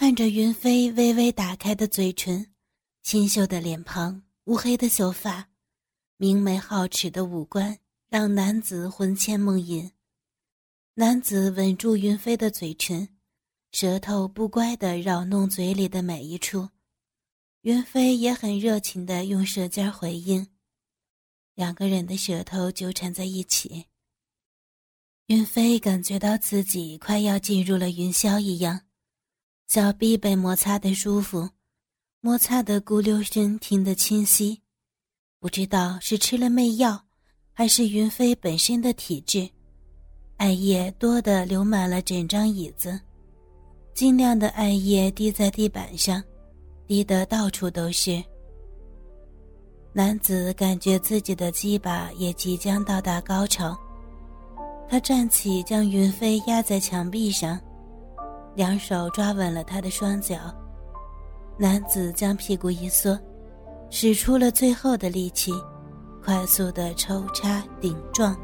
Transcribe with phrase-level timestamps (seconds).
[0.00, 2.54] 看着云飞微微打开的嘴唇，
[3.02, 5.50] 清秀的脸庞，乌黑的秀发，
[6.16, 7.78] 明媚皓齿的五官，
[8.08, 9.92] 让男子魂牵梦萦。
[10.94, 13.10] 男子吻住云飞的嘴唇，
[13.72, 16.70] 舌头不乖地扰弄嘴里的每一处。
[17.60, 20.48] 云飞也很热情地用舌尖回应，
[21.54, 23.84] 两个人的舌头纠缠在一起。
[25.26, 28.80] 云飞感觉到自己快要进入了云霄一样，
[29.72, 31.48] 小臂被摩擦的舒服，
[32.20, 34.60] 摩擦的咕溜声听得清晰。
[35.38, 37.00] 不知道是吃了媚药，
[37.52, 39.48] 还是云飞本身的体质，
[40.38, 43.00] 艾叶多得流满了整张椅子，
[43.94, 46.20] 晶亮的艾叶滴在地板上。
[46.88, 48.20] 滴得到处都是。
[49.92, 53.78] 男子感觉自己的鸡巴也即将到达高潮，
[54.88, 57.56] 他站起，将云飞压在墙壁上，
[58.54, 60.36] 两手抓稳了他的双脚。
[61.56, 63.18] 男子将屁股一缩，
[63.90, 65.52] 使出了最后的力气，
[66.24, 68.36] 快速的抽插顶撞，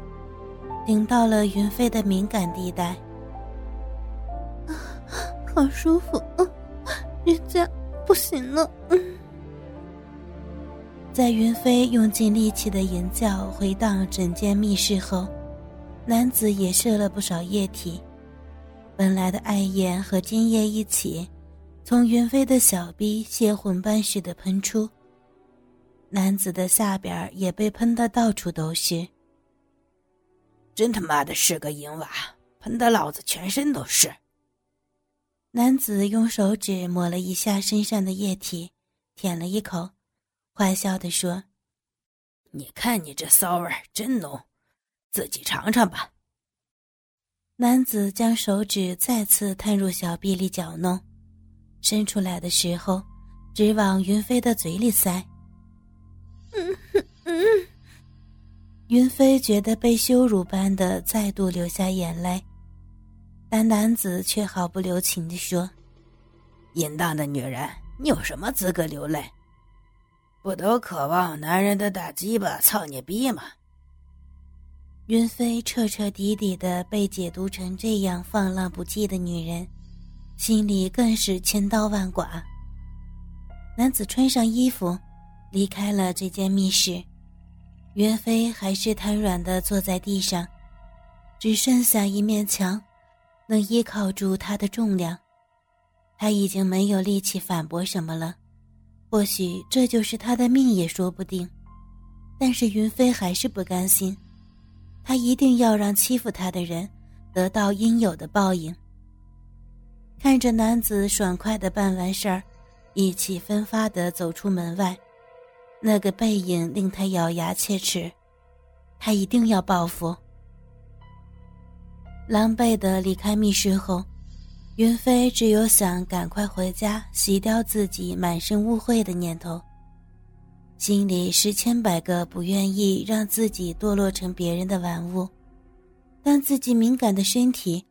[0.85, 2.95] 顶到了云飞的敏感地带。
[4.67, 4.75] 啊，
[5.55, 6.49] 好舒服，嗯，
[7.25, 7.67] 人家。
[8.05, 8.97] 不行了，嗯。
[11.11, 15.27] 在云飞用尽力气的吟叫回荡整间密室后，
[16.05, 18.01] 男子也射了不少液体。
[18.97, 21.29] 本来的艾叶和精液一起，
[21.83, 24.89] 从云飞的小臂泄混般似的喷出。
[26.09, 29.07] 男子的下边也被喷得到处都是。
[30.73, 32.09] 真他妈的是个淫娃，
[32.59, 34.11] 喷得老子全身都是。
[35.51, 38.71] 男子用手指抹了一下身上的液体，
[39.15, 39.91] 舔了一口，
[40.55, 41.43] 坏笑地说
[42.49, 44.41] ：“你看你这骚味真浓，
[45.11, 46.13] 自己尝尝吧。”
[47.59, 50.99] 男子将手指再次探入小臂里搅弄，
[51.81, 53.01] 伸出来的时候，
[53.55, 55.25] 直往云飞的嘴里塞。
[56.53, 56.77] 嗯
[57.23, 57.35] 嗯，
[58.89, 62.39] 云飞觉得被羞辱般的，再度流下眼泪。
[63.49, 65.67] 但男子却毫不留情地说
[66.75, 67.67] ：“淫荡的女人，
[67.97, 69.25] 你有什么资格流泪？
[70.43, 73.41] 不都渴望男人的大鸡巴操你逼吗？”
[75.07, 79.65] 云飞彻彻底底的被解读成这样放浪不羁的女人，
[80.35, 82.27] 心里更是千刀万剐。
[83.77, 84.97] 男子穿上衣服，
[85.49, 87.01] 离开了这间密室。
[87.93, 90.45] 云飞还是瘫软的坐在地上，
[91.39, 92.81] 只剩下一面墙。
[93.49, 95.17] 能依靠住他的重量，
[96.17, 98.35] 他已经没有力气反驳什么了。
[99.09, 101.49] 或许这就是他的命也说不定。
[102.37, 104.17] 但是云飞还是不甘心，
[105.07, 106.87] 他一定要让欺负他的人
[107.33, 108.75] 得到应有的报应。
[110.19, 112.43] 看着男子爽快的办完事儿，
[112.93, 114.97] 意气风发的走出门外，
[115.81, 118.11] 那个背影令他咬牙切齿。
[118.99, 120.13] 他一定要报复。
[122.27, 124.03] 狼狈的离开密室后，
[124.75, 129.61] 云飞只有想赶快回家洗掉自己满身污秽的念头，
[130.77, 135.27] 心里是千百个不愿意让自己堕落成别人的玩物，
[136.23, 137.83] 但自己敏感的身体，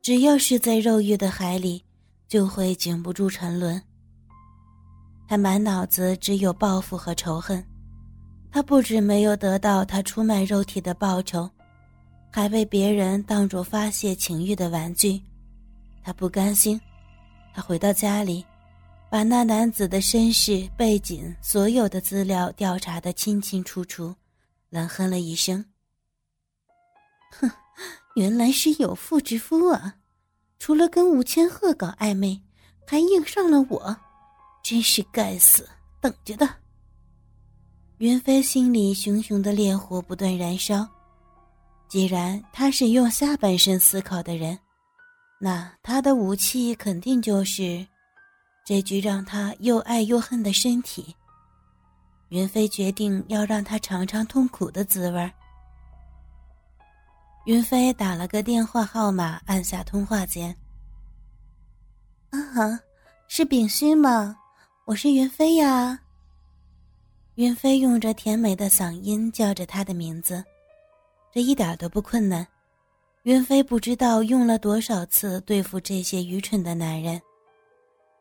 [0.00, 1.84] 只要是在肉欲的海里，
[2.28, 3.80] 就会经不住沉沦。
[5.28, 7.64] 他满脑子只有报复和仇恨，
[8.50, 11.48] 他不止没有得到他出卖肉体的报酬。
[12.32, 15.20] 还被别人当作发泄情欲的玩具，
[16.02, 16.80] 他不甘心。
[17.52, 18.44] 他回到家里，
[19.10, 24.14] 把那男子的身世背景所有的资料调查得清清楚楚，
[24.68, 25.64] 冷哼了一声
[27.40, 27.50] ：“哼，
[28.14, 29.96] 原来是有妇之夫啊！
[30.60, 32.40] 除了跟吴千鹤搞暧昧，
[32.86, 33.96] 还硬上了我，
[34.62, 35.68] 真是该死，
[36.00, 36.48] 等着的。”
[37.98, 40.86] 云飞心里熊熊的烈火不断燃烧。
[41.88, 44.56] 既然他是用下半身思考的人，
[45.40, 47.84] 那他的武器肯定就是
[48.70, 51.12] 这具让他又爱又恨的身体。
[52.28, 55.32] 云飞决定要让他尝尝痛苦的滋味。
[57.46, 60.56] 云飞打了个电话号码，按下通话键。
[62.30, 62.80] 啊哈，
[63.26, 64.36] 是炳勋吗？
[64.84, 65.98] 我是云飞呀。
[67.34, 70.44] 云飞用着甜美的嗓音叫着他的名字。
[71.32, 72.46] 这一点都不困难，
[73.24, 77.20] 云飞不知道用了多少次对付这些愚蠢的男人。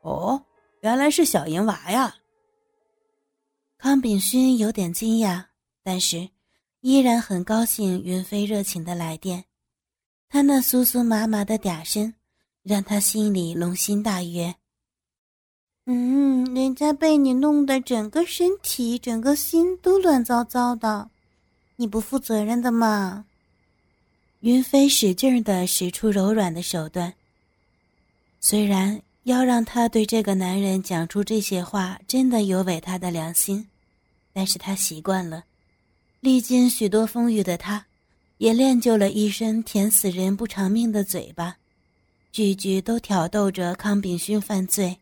[0.01, 0.41] 哦，
[0.81, 2.15] 原来是小银娃呀！
[3.77, 5.45] 康炳勋有点惊讶，
[5.83, 6.29] 但是
[6.81, 9.45] 依然很高兴云飞热情的来电。
[10.29, 12.13] 他那酥酥麻麻的嗲声，
[12.63, 14.55] 让他心里龙心大悦。
[15.85, 21.09] 嗯，人家被你弄得整个身体、整个心都乱糟糟的，
[21.75, 23.25] 你不负责任的嘛。
[24.41, 27.13] 云飞使劲的使出柔软的手段。
[28.39, 33.67] 虽然要让他对这个男人讲出这些话，真的有违他的良心，
[34.33, 35.43] 但是他习惯了。
[36.19, 37.85] 历经许多风雨的他，
[38.39, 41.57] 也练就了一身甜死人不偿命的嘴巴，
[42.31, 44.97] 句句都挑逗着康炳勋犯罪。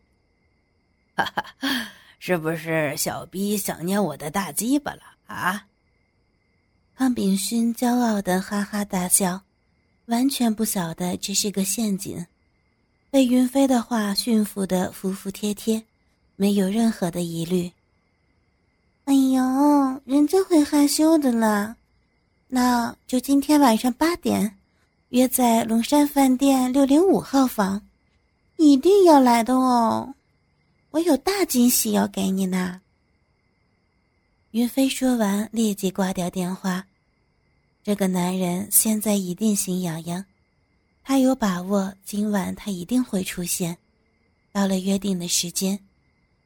[1.16, 5.66] 哈哈，是不是小逼想念我的大鸡巴了啊？
[6.94, 9.40] 康炳勋骄傲的哈哈大笑，
[10.04, 12.26] 完全不晓得这是个陷阱，
[13.10, 15.82] 被云飞的话驯服的服服帖帖，
[16.36, 17.72] 没有任何的疑虑。
[19.04, 21.76] 哎呦，人家会害羞的啦，
[22.46, 24.58] 那就今天晚上八点，
[25.08, 27.80] 约在龙山饭店六零五号房，
[28.56, 30.14] 一定要来的哦，
[30.90, 32.82] 我有大惊喜要给你呢。
[34.50, 36.86] 云飞说完，立即挂掉电话。
[37.82, 40.24] 这个男人现在一定心痒痒，
[41.08, 43.74] 他有把握今晚他一定会出现。
[44.52, 45.80] 到了约定的时间，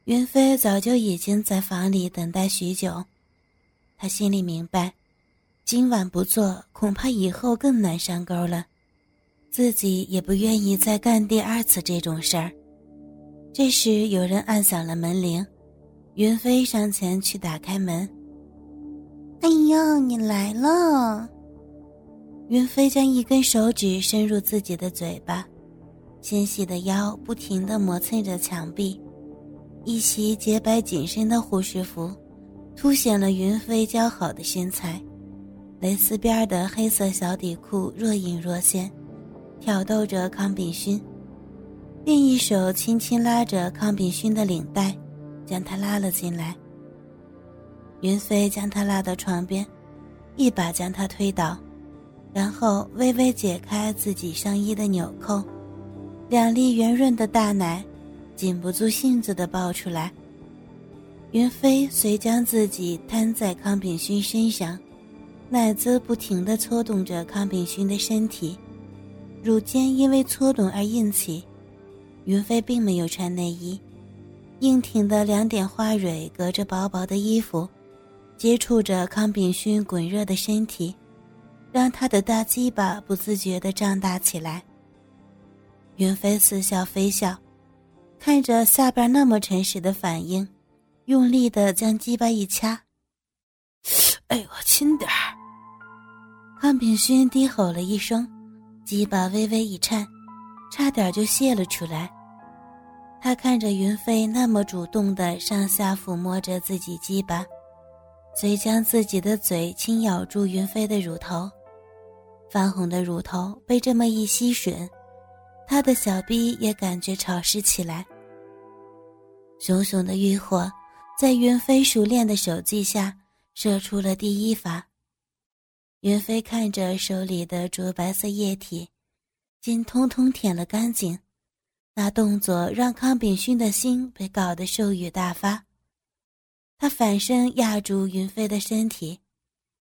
[0.05, 3.03] 云飞早就已经在房里等待许久。
[3.97, 4.93] 他心里明白，
[5.65, 8.65] 今晚不做，恐怕以后更难上钩了。
[9.51, 12.49] 自己也不愿意再干第二次这种事儿。
[13.53, 15.45] 这时，有人按响了门铃。
[16.13, 18.09] 云飞上前去打开门。
[19.41, 21.29] 哎呀，你来了！
[22.49, 25.45] 云飞将一根手指伸入自己的嘴巴，
[26.21, 28.99] 纤细的腰不停地磨蹭着墙壁。
[29.85, 32.11] 一袭洁白紧身的护士服，
[32.75, 35.01] 凸显了云飞姣好的身材。
[35.79, 38.91] 蕾丝边的黑色小底裤若隐若现，
[39.59, 41.01] 挑逗着康炳勋。
[42.05, 44.95] 另一手轻轻拉着康炳勋的领带。
[45.45, 46.55] 将他拉了进来。
[48.01, 49.65] 云飞将他拉到床边，
[50.37, 51.57] 一把将他推倒，
[52.33, 55.43] 然后微微解开自己上衣的纽扣，
[56.29, 57.83] 两粒圆润的大奶，
[58.35, 60.11] 禁不住性子的爆出来。
[61.31, 64.77] 云飞遂将自己瘫在康炳勋身上，
[65.49, 68.57] 奶子不停地搓动着康炳勋的身体，
[69.43, 71.43] 乳尖因为搓动而硬起。
[72.25, 73.79] 云飞并没有穿内衣。
[74.59, 77.67] 硬挺的两点花蕊隔着薄薄的衣服，
[78.37, 80.95] 接触着康炳勋滚热的身体，
[81.73, 84.63] 让他的大鸡巴不自觉地胀大起来。
[85.95, 87.35] 云飞似笑非笑，
[88.19, 90.47] 看着下边那么诚实的反应，
[91.05, 92.79] 用力地将鸡巴一掐。
[94.27, 95.35] 哎呦，轻点儿！
[96.61, 98.27] 康炳勋低吼了一声，
[98.85, 100.07] 鸡巴微微一颤，
[100.71, 102.09] 差点就泄了出来。
[103.19, 107.43] 他看着云飞那么主动的上下抚摸着自己鸡巴，
[108.35, 111.49] 遂将自己的嘴轻咬住云飞的乳头，
[112.53, 114.87] 泛红的乳头被这么一吸吮，
[115.65, 118.05] 他的小臂也感觉潮湿起来。
[119.59, 120.71] 熊熊的欲火
[121.19, 123.17] 在云飞熟练的手技下
[123.55, 124.87] 射出了第一发。
[126.01, 128.87] 云飞看着手里的浊白色液体，
[129.59, 131.17] 竟通通舔了干净。
[131.95, 135.65] 那动作让康炳勋的心被搞得兽欲大发，
[136.77, 139.19] 他反身压住云飞的身体，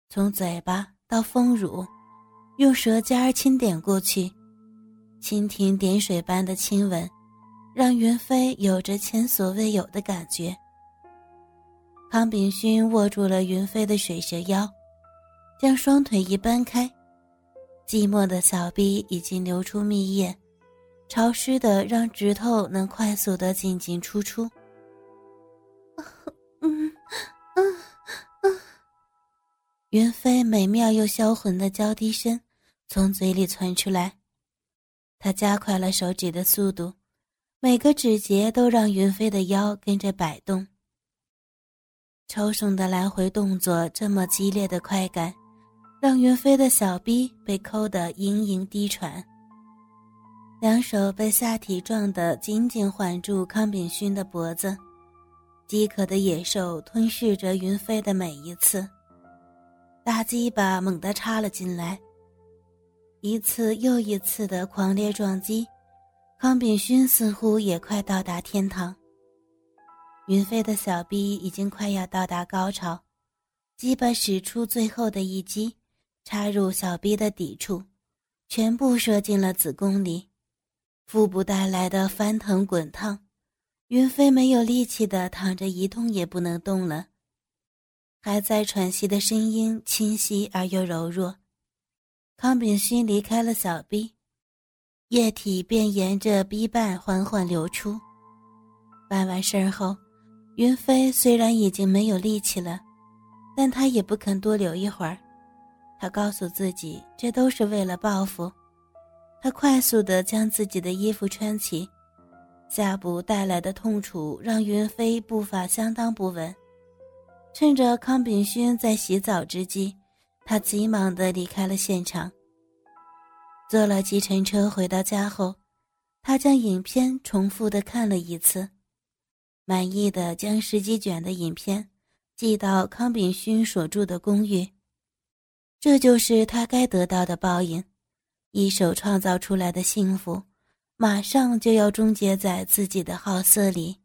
[0.08, 1.84] 从嘴巴到丰乳，
[2.56, 4.30] 用舌尖轻点过去，
[5.20, 7.08] 蜻蜓点水般的亲吻，
[7.74, 10.54] 让云飞有着前所未有的感觉。
[12.10, 14.68] 康炳勋握住了云飞的水蛇腰，
[15.58, 16.88] 将双腿一搬开，
[17.88, 20.36] 寂寞的小臂已经流出蜜液。
[21.08, 24.48] 潮湿的，让指头能快速的进进出出。
[26.60, 26.90] 嗯
[27.54, 27.76] 嗯，
[29.92, 32.40] 云飞美妙又销魂的娇低声
[32.88, 34.10] 从嘴里窜出来，
[35.18, 36.94] 他加快了手指的速度，
[37.60, 40.66] 每个指节都让云飞的腰跟着摆动。
[42.26, 45.30] 抽送的来回动作，这么激烈的快感，
[46.00, 49.22] 让云飞的小臂被抠得盈盈低喘。
[50.62, 54.74] 两手被下体撞得紧紧环住康炳勋的脖子，
[55.68, 58.88] 饥渴的野兽吞噬着云飞的每一次。
[60.04, 61.96] 大鸡巴猛地插了进来，
[63.20, 65.64] 一次又一次的狂烈撞击，
[66.40, 68.94] 康炳勋似乎也快到达天堂。
[70.26, 73.00] 云飞的小臂已经快要到达高潮，
[73.76, 75.76] 鸡巴使出最后的一击，
[76.24, 77.80] 插入小臂的底处，
[78.48, 80.28] 全部射进了子宫里。
[81.06, 83.16] 腹部带来的翻腾滚烫，
[83.86, 87.06] 云飞没有力气的躺着，一动也不能动了。
[88.24, 91.34] 还在喘息的声音清晰而又柔弱。
[92.36, 94.12] 康炳勋离开了小臂，
[95.08, 98.00] 液体便沿着臂瓣缓缓流出。
[99.10, 99.96] 办完事儿后，
[100.54, 102.78] 云飞虽然已经没有力气了，
[103.56, 105.18] 但他也不肯多留一会儿。
[105.98, 108.50] 他告诉自己，这都是为了报复。
[109.42, 111.88] 他快速地将自己的衣服穿起，
[112.68, 116.54] 下部带来的痛楚让云飞步伐相当不稳。
[117.54, 119.94] 趁着康炳勋在洗澡之际，
[120.44, 122.32] 他急忙地离开了现场。
[123.70, 125.54] 坐了计程车回到家后，
[126.22, 128.68] 他将影片重复地看了一次，
[129.66, 131.90] 满意的将十几卷的影片
[132.36, 134.68] 寄到康炳勋所住的公寓。
[135.78, 137.84] 这就是他该得到的报应，
[138.52, 140.42] 一手创造出来的幸福，
[140.96, 144.01] 马上就要终结在自己的好色里。